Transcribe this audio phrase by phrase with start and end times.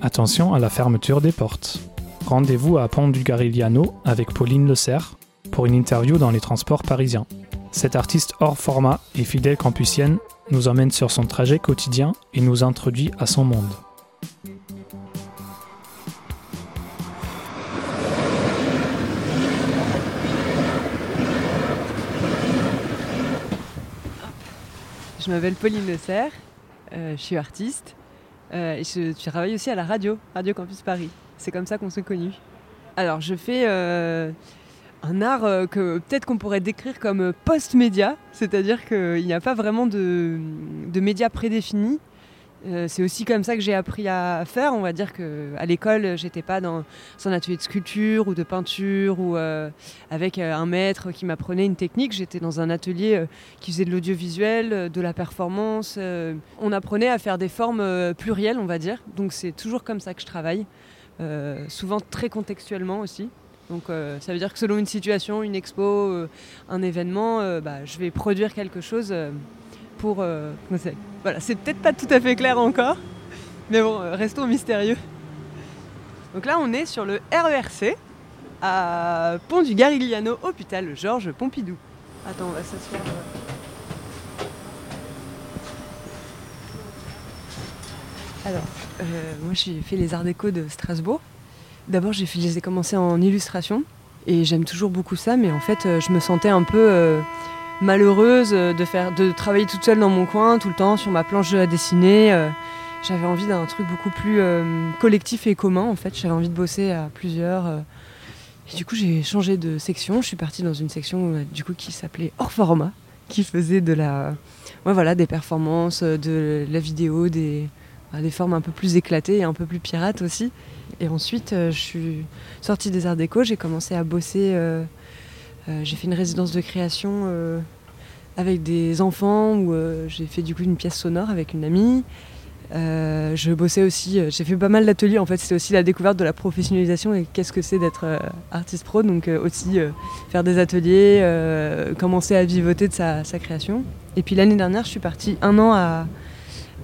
[0.00, 1.80] Attention à la fermeture des portes.
[2.26, 5.16] Rendez-vous à Pont du Garigliano avec Pauline Le Cerf
[5.50, 7.26] pour une interview dans les transports parisiens.
[7.72, 10.18] Cette artiste hors format et fidèle campusienne
[10.50, 13.72] nous emmène sur son trajet quotidien et nous introduit à son monde.
[25.20, 26.32] Je m'appelle Pauline Le Serre,
[26.92, 27.96] euh, je suis artiste
[28.52, 31.10] euh, et je, travaille aussi à la radio, Radio Campus Paris.
[31.38, 32.34] C'est comme ça qu'on s'est connus.
[32.96, 34.30] Alors je fais euh,
[35.02, 39.54] un art euh, que peut-être qu'on pourrait décrire comme post-média, c'est-à-dire qu'il n'y a pas
[39.54, 40.38] vraiment de,
[40.92, 41.98] de médias prédéfinis.
[42.66, 44.74] Euh, c'est aussi comme ça que j'ai appris à faire.
[44.74, 46.84] On va dire qu'à l'école, j'étais pas dans
[47.24, 49.68] un atelier de sculpture ou de peinture ou euh,
[50.10, 52.12] avec euh, un maître qui m'apprenait une technique.
[52.12, 53.24] J'étais dans un atelier
[53.60, 55.98] qui faisait de l'audiovisuel, de la performance.
[55.98, 59.02] on apprenait à faire des formes plurielles, on va dire.
[59.16, 60.66] Donc c'est toujours comme ça que je travaille,
[61.68, 63.28] souvent très contextuellement aussi.
[63.70, 66.26] Donc ça veut dire que selon une situation, une expo,
[66.68, 69.14] un événement, bah, je vais produire quelque chose
[69.98, 70.18] pour...
[70.20, 70.52] euh,
[71.22, 72.96] voilà, c'est peut-être pas tout à fait clair encore,
[73.70, 74.96] mais bon, euh, restons mystérieux.
[76.34, 77.96] Donc là, on est sur le RERC
[78.60, 81.76] à Pont du Garigliano, hôpital Georges Pompidou.
[82.28, 83.00] Attends, on va s'asseoir.
[88.46, 88.62] Alors,
[89.00, 89.04] euh,
[89.42, 91.20] moi j'ai fait les arts déco de Strasbourg.
[91.88, 93.84] D'abord, j'ai fait- je les ai commencé en illustration
[94.26, 97.20] et j'aime toujours beaucoup ça, mais en fait, euh, je me sentais un peu euh,
[97.84, 101.10] malheureuse euh, de, faire, de travailler toute seule dans mon coin tout le temps sur
[101.10, 102.32] ma planche à dessiner.
[102.32, 102.48] euh,
[103.06, 106.16] J'avais envie d'un truc beaucoup plus euh, collectif et commun en fait.
[106.16, 107.66] J'avais envie de bosser à plusieurs.
[108.72, 110.22] Et du coup, j'ai changé de section.
[110.22, 112.92] Je suis partie dans une section du coup qui s'appelait hors format,
[113.28, 114.34] qui faisait de la,
[114.86, 117.68] ouais, voilà, des performances, de la vidéo, des,
[118.10, 120.50] bah, des formes un peu plus éclatées et un peu plus pirates aussi.
[121.00, 122.24] Et ensuite, je suis
[122.62, 123.44] sortie des arts déco.
[123.44, 124.56] J'ai commencé à bosser.
[125.68, 127.60] J'ai fait une résidence de création euh,
[128.36, 132.04] avec des enfants où euh, j'ai fait du coup une pièce sonore avec une amie.
[132.74, 135.82] Euh, je bossais aussi, euh, j'ai fait pas mal d'ateliers en fait, c'était aussi la
[135.82, 138.18] découverte de la professionnalisation et qu'est-ce que c'est d'être euh,
[138.50, 139.90] artiste pro, donc euh, aussi euh,
[140.30, 143.84] faire des ateliers, euh, commencer à vivoter de sa, sa création.
[144.16, 146.06] Et puis l'année dernière, je suis partie un an à,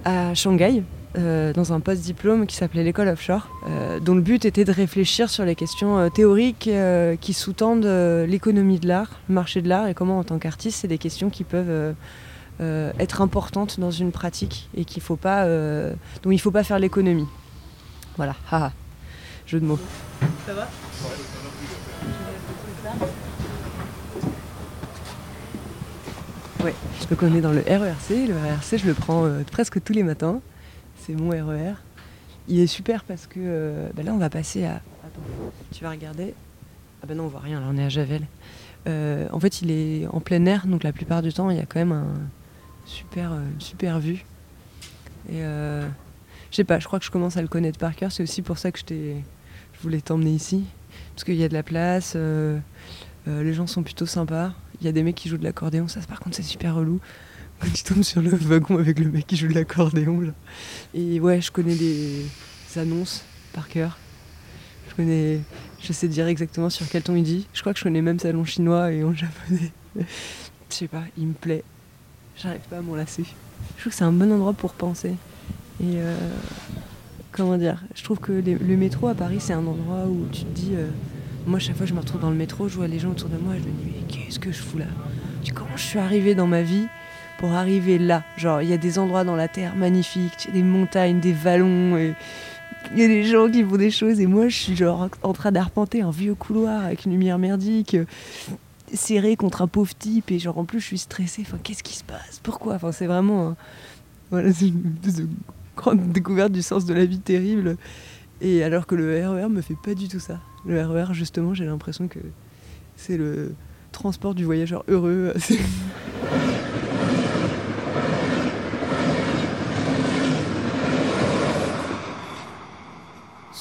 [0.05, 0.83] à Shanghai
[1.17, 5.29] euh, dans un post-diplôme qui s'appelait l'école offshore, euh, dont le but était de réfléchir
[5.29, 6.69] sur les questions euh, théoriques
[7.19, 7.85] qui sous-tendent
[8.27, 11.29] l'économie de l'art, le marché de l'art et comment en tant qu'artiste, c'est des questions
[11.29, 11.95] qui peuvent
[12.61, 16.79] être importantes dans une pratique et qu'il faut pas, dont il ne faut pas faire
[16.79, 17.27] l'économie.
[18.15, 18.71] Voilà, haha,
[19.47, 19.79] jeu de mots.
[20.45, 20.69] Ça va?
[26.63, 26.75] Ouais,
[27.09, 28.27] donc on est dans le RERC.
[28.27, 30.39] Le RERC, je le prends presque tous les matins.
[31.01, 31.73] C'est mon RER.
[32.47, 34.75] Il est super parce que euh, bah là, on va passer à.
[34.75, 35.21] Attends,
[35.71, 36.35] tu vas regarder.
[37.01, 38.27] Ah ben non, on voit rien, là, on est à Javel.
[38.87, 41.59] Euh, en fait, il est en plein air, donc la plupart du temps, il y
[41.59, 42.07] a quand même un
[42.85, 44.25] super, euh, super vue.
[45.31, 48.11] Et je sais pas, je crois que je commence à le connaître par cœur.
[48.11, 48.93] C'est aussi pour ça que je,
[49.73, 50.65] je voulais t'emmener ici.
[51.15, 52.15] Parce qu'il y a de la place,
[53.27, 54.51] les gens sont plutôt sympas.
[54.81, 56.99] Il y a des mecs qui jouent de l'accordéon, ça par contre c'est super relou.
[57.63, 60.33] Quand tu tombes sur le wagon avec le mec qui joue de l'accordéon.
[60.95, 62.25] Et ouais, je connais les
[62.75, 63.23] annonces
[63.53, 63.97] par cœur.
[64.89, 65.39] Je connais,
[65.79, 67.47] je sais dire exactement sur quel ton il dit.
[67.53, 69.71] Je crois que je connais même sa langue chinois et en japonais.
[70.69, 71.65] Je sais pas, il me plaît.
[72.41, 73.25] J'arrive pas à m'en lasser.
[73.75, 75.15] Je trouve que c'est un bon endroit pour penser.
[75.81, 76.15] Et euh,
[77.33, 80.49] comment dire Je trouve que le métro à Paris, c'est un endroit où tu te
[80.55, 80.71] dis.
[80.75, 80.87] euh,
[81.45, 83.27] moi, chaque fois que je me retrouve dans le métro, je vois les gens autour
[83.27, 84.85] de moi et je me dis, mais qu'est-ce que je fous là?
[85.53, 86.85] Comment je suis arrivée dans ma vie
[87.41, 91.19] pour arriver là Genre, il y a des endroits dans la terre magnifiques, des montagnes,
[91.19, 92.13] des vallons, et
[92.93, 95.33] il y a des gens qui font des choses, et moi, je suis genre en
[95.33, 97.97] train d'arpenter un vieux couloir avec une lumière merdique,
[98.93, 101.41] serré contre un pauvre type, et genre en plus, je suis stressée.
[101.45, 102.39] Enfin, qu'est-ce qui se passe?
[102.43, 102.75] Pourquoi?
[102.75, 103.49] Enfin, c'est vraiment.
[103.49, 103.55] un-
[104.29, 105.27] Voilà, c'est une de
[105.75, 107.75] grande découverte du sens de la vie terrible.
[108.41, 110.39] Et alors que le RER me fait pas du tout ça.
[110.65, 112.19] Le RER, justement, j'ai l'impression que
[112.97, 113.53] c'est le
[113.91, 115.33] transport du voyageur heureux.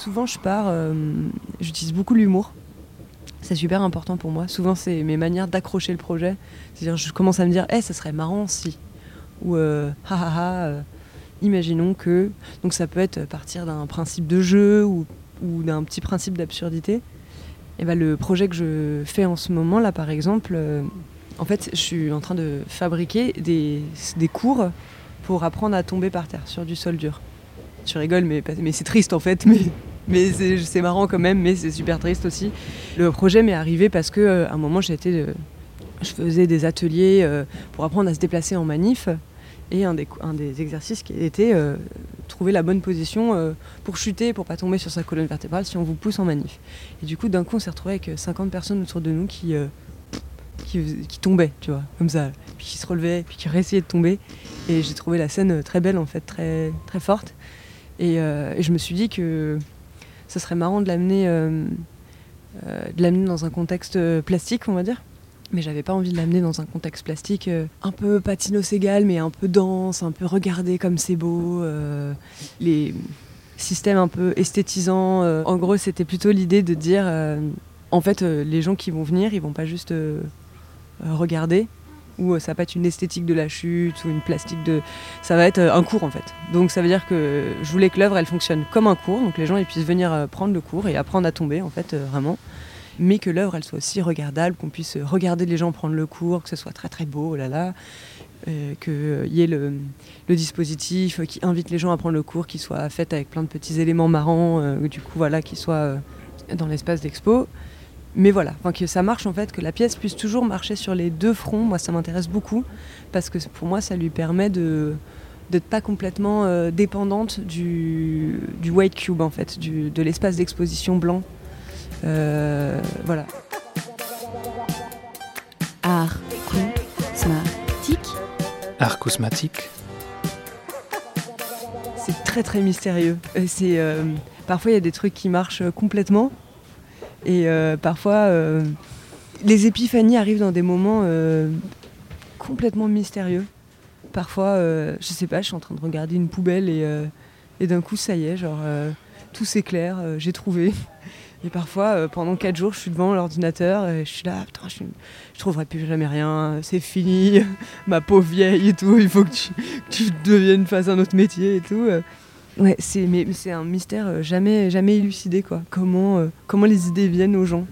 [0.00, 0.94] Souvent, je pars, euh,
[1.61, 2.55] j'utilise beaucoup l'humour.
[3.43, 4.49] C'est super important pour moi.
[4.49, 6.37] Souvent, c'est mes manières d'accrocher le projet.
[6.73, 8.79] C'est-à-dire, je commence à me dire, eh, ça serait marrant si.
[9.44, 10.81] Ou, euh, ha ha ha, euh,
[11.43, 12.31] imaginons que.
[12.62, 15.05] Donc, ça peut être partir d'un principe de jeu ou,
[15.43, 17.03] d'un petit principe d'absurdité.
[17.79, 20.58] Et ben, le projet que je fais en ce moment, là, par exemple,
[21.38, 23.82] en fait, je suis en train de fabriquer des,
[24.17, 24.70] des cours
[25.25, 27.20] pour apprendre à tomber par terre sur du sol dur.
[27.85, 29.44] Tu rigoles, mais, mais c'est triste en fait.
[29.46, 29.58] Mais,
[30.08, 32.50] mais c'est marrant quand même, mais c'est super triste aussi.
[32.97, 35.35] Le projet m'est arrivé parce que euh, à un moment j'étais, euh,
[36.02, 39.08] je faisais des ateliers euh, pour apprendre à se déplacer en manif,
[39.70, 41.55] et un des, un des exercices qui était
[42.26, 43.55] trouver la bonne position
[43.85, 46.58] pour chuter, pour pas tomber sur sa colonne vertébrale si on vous pousse en manif.
[47.05, 49.55] Et du coup, d'un coup, on s'est retrouvé avec 50 personnes autour de nous qui,
[50.67, 53.87] qui, qui tombaient, tu vois, comme ça, puis qui se relevaient, puis qui réessayaient de
[53.87, 54.19] tomber.
[54.69, 57.37] Et j'ai trouvé la scène très belle, en fait, très, très forte.
[58.00, 59.56] Et je me suis dit que
[60.31, 61.65] ce serait marrant de l'amener euh,
[62.67, 65.03] euh, de l'amener dans un contexte euh, plastique, on va dire.
[65.53, 67.50] Mais j'avais pas envie de l'amener dans un contexte plastique
[67.82, 71.65] un peu patino-ségal, mais un peu dense, un peu regardé comme c'est beau.
[72.61, 72.94] les
[73.56, 75.25] systèmes un peu esthétisants.
[75.44, 77.05] En gros, c'était plutôt l'idée de dire
[77.91, 79.93] en fait, les gens qui vont venir, ils vont pas juste
[81.05, 81.67] regarder,
[82.20, 84.81] ou euh, ça va être une esthétique de la chute, ou une plastique de.
[85.22, 86.34] Ça va être euh, un cours en fait.
[86.52, 89.38] Donc ça veut dire que je voulais que l'œuvre elle fonctionne comme un cours, donc
[89.38, 91.94] les gens ils puissent venir euh, prendre le cours et apprendre à tomber en fait,
[91.94, 92.38] vraiment.
[92.99, 96.43] Mais que l'œuvre elle soit aussi regardable, qu'on puisse regarder les gens prendre le cours,
[96.43, 97.75] que ce soit très très beau, oh là là.
[98.81, 99.75] Qu'il y ait le,
[100.31, 103.49] dispositif qui invite les gens à prendre le cours, qui soit fait avec plein de
[103.49, 105.96] petits éléments marrants, du coup voilà, qui soit
[106.55, 107.46] dans l'espace d'expo.
[108.16, 110.94] Mais voilà, enfin, que ça marche en fait, que la pièce puisse toujours marcher sur
[110.94, 112.64] les deux fronts, moi ça m'intéresse beaucoup,
[113.12, 114.94] parce que pour moi ça lui permet de
[115.50, 120.96] d'être pas complètement euh, dépendante du, du white cube en fait, du, de l'espace d'exposition
[120.96, 121.22] blanc.
[122.04, 123.26] Euh, voilà.
[125.82, 126.18] Art,
[126.48, 128.08] cosmatique.
[128.78, 129.70] Art cosmatique.
[131.96, 133.18] C'est très très mystérieux.
[133.36, 134.04] Euh, C'est euh,
[134.46, 136.30] parfois il y a des trucs qui marchent complètement
[137.25, 138.64] et euh, parfois euh,
[139.44, 141.50] les épiphanies arrivent dans des moments euh,
[142.38, 143.44] complètement mystérieux.
[144.12, 147.94] Parfois, je sais pas, je suis en train de regarder une poubelle et, d'un coup
[147.94, 148.58] ça y est, genre
[149.32, 150.72] tout s'éclaire, j'ai trouvé.
[151.43, 154.84] Et parfois, pendant quatre jours, je suis devant l'ordinateur et je suis là, putain, je,
[155.32, 157.40] je trouverai plus jamais rien, c'est fini,
[157.87, 161.17] ma pauvre vieille et tout, il faut que tu, que tu deviennes, fasses un autre
[161.17, 161.88] métier et tout.
[162.60, 165.62] Ouais, c'est mais c'est un mystère euh, jamais jamais élucidé quoi.
[165.70, 167.66] Comment euh, comment les idées viennent aux gens.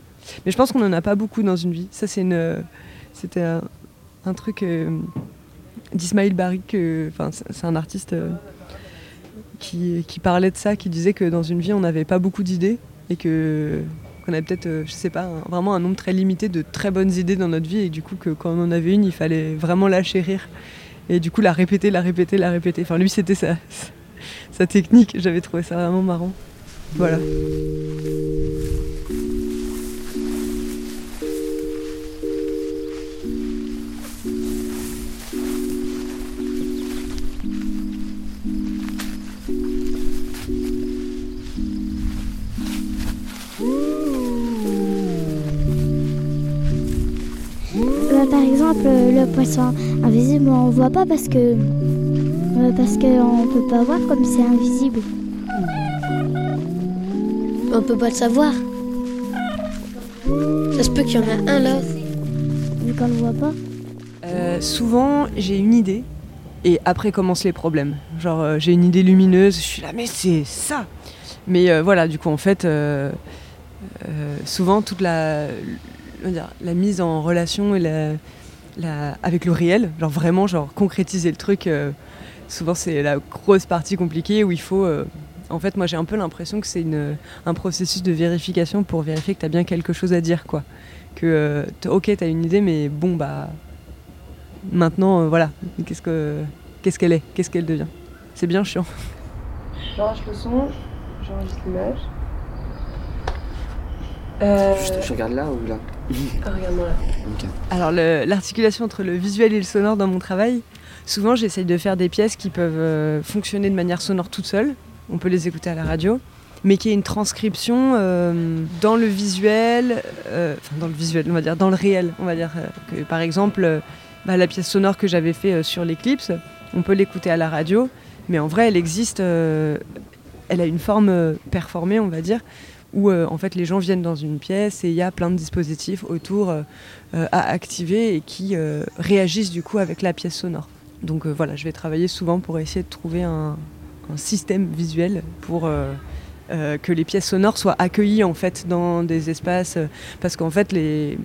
[0.46, 1.88] Mais je pense qu'on en a pas beaucoup dans une vie.
[1.90, 2.61] Ça c'est une euh,
[3.12, 4.99] c'était un, truc euh,
[5.94, 6.35] d'Ismail
[6.75, 8.14] euh, Enfin c'est un artiste
[9.58, 12.43] qui qui parlait de ça, qui disait que dans une vie on n'avait pas beaucoup
[12.43, 12.79] d'idées
[13.11, 13.82] et que
[14.25, 17.12] qu'on avait peut-être je sais pas un- vraiment un nombre très limité de très bonnes
[17.12, 19.55] idées dans notre vie et du coup que quand on en avait une il fallait
[19.55, 20.49] vraiment la chérir
[21.11, 22.82] et du coup la répéter la répéter la répéter.
[22.82, 23.56] Enfin lui c'était ça
[24.53, 25.17] sa technique.
[25.19, 26.32] J'avais trouvé ça vraiment marrant.
[26.97, 27.19] Voilà.
[48.11, 51.98] Bah, par exemple, euh, le poisson invisible, on voit pas parce que euh,
[52.77, 55.00] parce qu'on peut pas voir comme c'est invisible.
[57.73, 58.53] On peut pas le savoir.
[60.77, 61.79] Ça se peut qu'il y en a un là.
[62.85, 63.53] Vu qu'on le voit pas.
[64.25, 66.03] Euh, souvent, j'ai une idée
[66.65, 67.97] et après commencent les problèmes.
[68.19, 70.87] Genre, euh, j'ai une idée lumineuse, je suis là, mais c'est ça
[71.47, 73.12] Mais euh, voilà, du coup, en fait, euh,
[74.09, 75.47] euh, souvent, toute la,
[76.25, 78.12] dire, mise en relation et la,
[78.79, 81.91] la- avec le réel, genre vraiment, genre concrétiser le truc, euh,
[82.49, 84.85] souvent, c'est la grosse partie compliquée où il faut.
[84.85, 85.05] euh,
[85.50, 89.00] en fait, moi, j'ai un peu l'impression que c'est une- un processus de vérification pour
[89.02, 90.62] vérifier que tu as bien quelque chose à dire, quoi.
[91.14, 93.49] Que, euh, ok, tu as une idée, mais bon, bah
[94.73, 95.50] maintenant, euh, voilà,
[95.87, 96.43] qu'est-ce que
[96.83, 97.87] qu'est-ce qu'elle est, qu'est-ce qu'elle devient?
[98.35, 98.85] C'est bien chiant.
[99.97, 100.69] J'enregistre le son,
[101.26, 101.99] j'enregistre l'image.
[104.43, 105.78] Euh, Je, je regarde là ou là?
[106.45, 106.93] Regarde-moi là.
[107.33, 107.49] Ok.
[107.71, 110.61] Alors l'articulation entre le visuel et le sonore dans mon travail,
[111.09, 114.75] souvent j'essaye de faire des pièces qui peuvent euh, fonctionner de manière sonore toute seule.
[115.11, 116.21] On peut les écouter à la radio,
[116.65, 121.33] mais qui est une transcription euh, dans le visuel, euh, enfin dans le visuel, on
[121.33, 122.50] va dire dans le réel, on va dire
[123.09, 123.81] par exemple
[124.27, 126.31] bah, la pièce sonore que j'avais fait sur l'éclipse,
[126.75, 127.88] on peut l'écouter à la radio,
[128.29, 132.41] mais en vrai elle existe, elle a une forme performée, on va dire,
[132.93, 135.37] où en fait les gens viennent dans une pièce et il y a plein de
[135.37, 136.53] dispositifs autour
[137.15, 138.55] à activer et qui
[138.99, 140.69] réagissent du coup avec la pièce sonore.
[141.02, 143.57] Donc euh, voilà, je vais travailler souvent pour essayer de trouver un,
[144.17, 145.93] système visuel pour euh,
[146.50, 149.76] euh, que les pièces sonores soient accueillies en fait dans des espaces,
[150.23, 151.19] parce qu'en fait les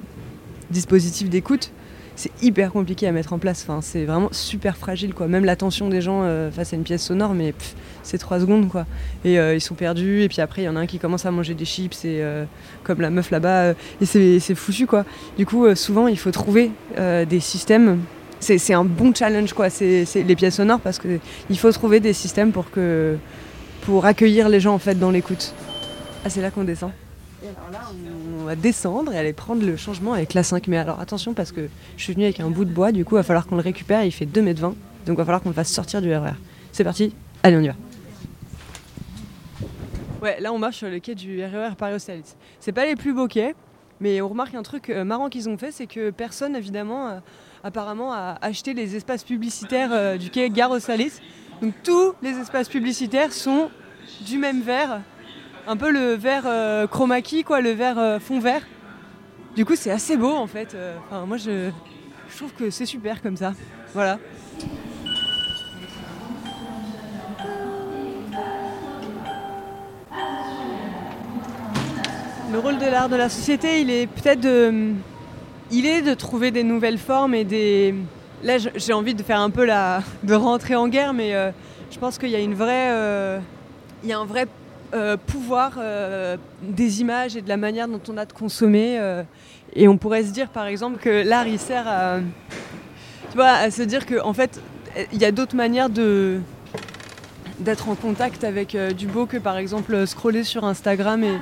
[0.69, 1.71] dispositifs d'écoute
[2.17, 3.65] c'est hyper compliqué à mettre en place.
[3.67, 5.27] Enfin, c'est vraiment super fragile, quoi.
[5.27, 7.55] Même l'attention des gens face à une pièce sonore, mais
[8.03, 8.85] c'est trois secondes, quoi.
[9.25, 10.21] Et ils sont perdus.
[10.21, 12.23] Et puis après, il y en a un qui commence à manger des chips, et
[12.83, 15.05] comme la meuf là-bas, et c'est foutu, quoi.
[15.39, 18.01] Du coup, souvent, il faut trouver des systèmes.
[18.43, 19.69] C'est un bon challenge, quoi.
[19.69, 21.19] C'est les pièces sonores parce que
[21.49, 23.17] il faut trouver des systèmes pour que
[23.81, 25.53] pour accueillir les gens en fait dans l'écoute.
[26.25, 26.91] Ah, c'est là qu'on descend.
[27.43, 27.79] Et alors là,
[28.39, 30.67] on va descendre et aller prendre le changement avec la 5.
[30.67, 33.15] Mais alors attention parce que je suis venue avec un bout de bois, du coup,
[33.15, 34.03] il va falloir qu'on le récupère.
[34.03, 34.75] Il fait 2m20, donc
[35.07, 36.31] il va falloir qu'on le fasse sortir du RER.
[36.71, 37.75] C'est parti, allez, on y va.
[40.21, 42.37] Ouais, là, on marche sur le quai du RER Paris-Austerlitz.
[42.61, 43.55] C'est pas les plus beaux quais,
[43.99, 47.19] mais on remarque un truc euh, marrant qu'ils ont fait, c'est que personne, évidemment, euh,
[47.63, 50.77] apparemment, a acheté les espaces publicitaires euh, du quai Gare.
[51.61, 53.69] Donc tous les espaces publicitaires sont
[54.21, 55.01] du même vert,
[55.65, 58.61] un peu le vert euh, quoi, le vert euh, fond vert.
[59.55, 60.73] Du coup, c'est assez beau en fait.
[60.75, 61.69] Euh, moi, je,
[62.29, 63.53] je trouve que c'est super comme ça.
[63.93, 64.19] Voilà.
[72.51, 74.93] Le rôle de l'art de la société, il est peut-être de,
[75.73, 77.95] il est de trouver des nouvelles formes et des.
[78.43, 81.51] Là, j'ai envie de faire un peu la, de rentrer en guerre, mais euh,
[81.91, 83.39] je pense qu'il y a une vraie, euh,
[84.03, 84.47] il y a un vrai
[84.93, 85.79] euh, pouvoir
[86.61, 88.99] des images et de la manière dont on a de consommer.
[89.75, 92.19] et on pourrait se dire, par exemple, que l'art, il sert à,
[93.31, 94.61] tu vois, à se dire que, en fait,
[95.11, 96.39] il y a d'autres manières de
[97.59, 101.39] d'être en contact avec du beau que, par exemple, scroller sur Instagram et,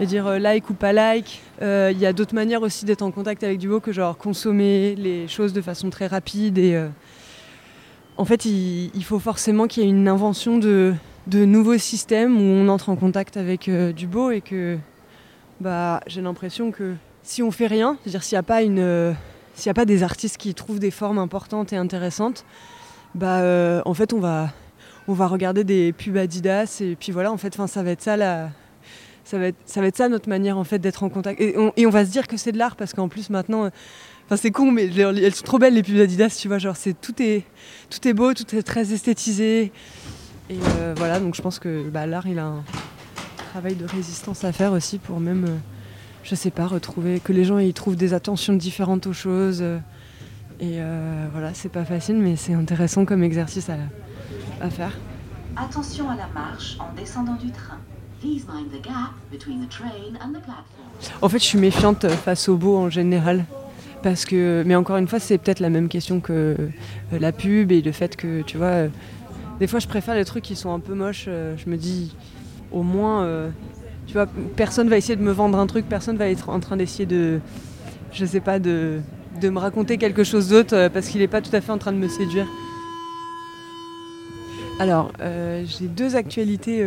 [0.00, 1.40] et dire euh, like ou pas like.
[1.62, 4.16] Euh, Il y a d'autres manières aussi d'être en contact avec du beau que genre
[4.16, 6.58] consommer les choses de façon très rapide.
[6.58, 6.88] Et euh,
[8.16, 10.94] en fait, il, faut forcément qu'il y ait une invention de,
[11.32, 14.78] nouveaux systèmes où on entre en contact avec euh, du beau et que
[15.60, 19.12] bah, j'ai l'impression que si on fait rien, c'est-à-dire s'il n'y a pas une, euh,
[19.54, 22.44] s'il a pas des artistes qui trouvent des formes importantes et intéressantes,
[23.14, 24.50] bah euh, en fait on va
[25.06, 28.02] on va regarder des pubs Adidas et puis voilà en fait enfin ça va être
[28.02, 28.50] ça la
[29.24, 31.40] ça va être ça va être ça notre manière en fait d'être en contact.
[31.40, 33.70] Et on, va se dire que c'est de l'art parce qu'en plus maintenant euh,
[34.26, 36.98] enfin c'est con mais elles sont trop belles les pubs Adidas tu vois genre c'est
[36.98, 37.44] tout est
[37.90, 39.72] tout est beau tout est très esthétisé.
[40.50, 42.64] Et euh, voilà donc je pense que bah, l'art il a un
[43.50, 45.56] travail de résistance à faire aussi pour même euh,
[46.22, 49.62] je sais pas retrouver que les gens y trouvent des attentions différentes aux choses.
[50.60, 53.70] Et euh, voilà c'est pas facile mais c'est intéressant comme exercice
[54.60, 54.92] à faire.
[55.56, 57.78] Attention à la marche en descendant du train.
[61.20, 63.44] En fait, je suis méfiante face au beau en général.
[64.02, 67.72] Parce que, mais encore une fois, c'est peut-être la même question que euh, la pub
[67.72, 68.88] et le fait que, tu vois, euh,
[69.60, 71.24] des fois, je préfère les trucs qui sont un peu moches.
[71.26, 72.14] euh, je me dis,
[72.70, 73.26] au moins,
[74.06, 74.26] tu vois,
[74.56, 77.40] personne va essayer de me vendre un truc, personne va être en train d'essayer de,
[78.12, 79.00] je sais pas, de,
[79.40, 81.92] de me raconter quelque chose d'autre parce qu'il n'est pas tout à fait en train
[81.92, 82.46] de me séduire.
[84.80, 86.84] Alors, j'ai deux actualités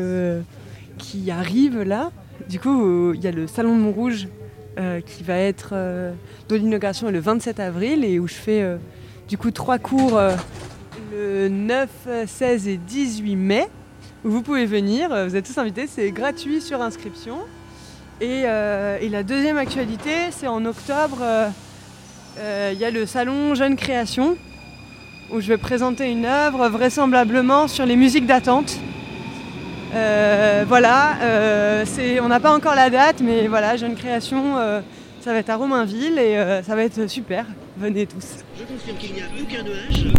[0.97, 2.11] qui arrivent là.
[2.49, 4.27] Du coup, il y a le Salon de Montrouge
[4.79, 6.13] euh, qui va être euh,
[6.49, 8.77] dont l'inauguration est le 27 avril et où je fais euh,
[9.27, 10.35] du coup trois cours euh,
[11.11, 11.89] le 9,
[12.27, 13.67] 16 et 18 mai.
[14.23, 17.37] Où vous pouvez venir, vous êtes tous invités, c'est gratuit sur inscription.
[18.19, 21.19] Et, la deuxième actualité, c'est en octobre,
[22.37, 24.35] il y a le salon Jeune Création
[25.31, 28.79] où je vais présenter une œuvre vraisemblablement sur les musiques d'attente.
[29.93, 31.85] Euh, voilà, euh,
[32.21, 34.81] on n'a pas encore la date, mais voilà, Jeune Création, euh,
[35.21, 37.45] ça va être à Romainville et ça va être super.
[37.77, 38.43] Venez tous.
[38.57, 40.13] Je confirme qu'il n'y a aucun nuage.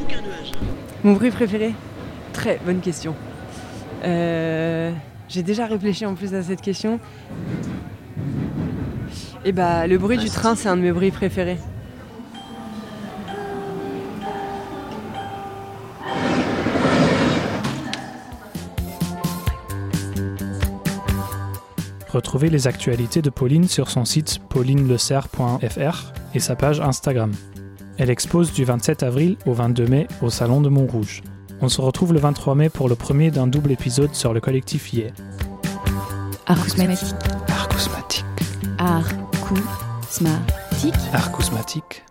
[0.00, 0.52] Aucun nuage.
[1.02, 1.74] Mon bruit préféré?
[2.32, 3.14] Très bonne question.
[4.02, 7.00] J'ai déjà réfléchi en plus à cette question.
[9.44, 11.58] Et bah, le bruit du train, c'est un de mes bruits préférés.
[22.14, 27.32] Retrouvez les actualités de Pauline sur son site paulinelecerf.fr et sa page Instagram.
[27.98, 31.24] Elle expose du 27 avril au 22 mai au Salon de Montrouge.
[31.60, 34.92] On se retrouve le 23 mai pour le premier d'un double épisode sur le collectif
[34.92, 35.12] Yé.
[36.46, 37.16] Acousmatique.
[37.48, 38.24] Acousmatique.
[38.78, 39.64] Acousmatique.
[41.12, 42.04] Acousmatique.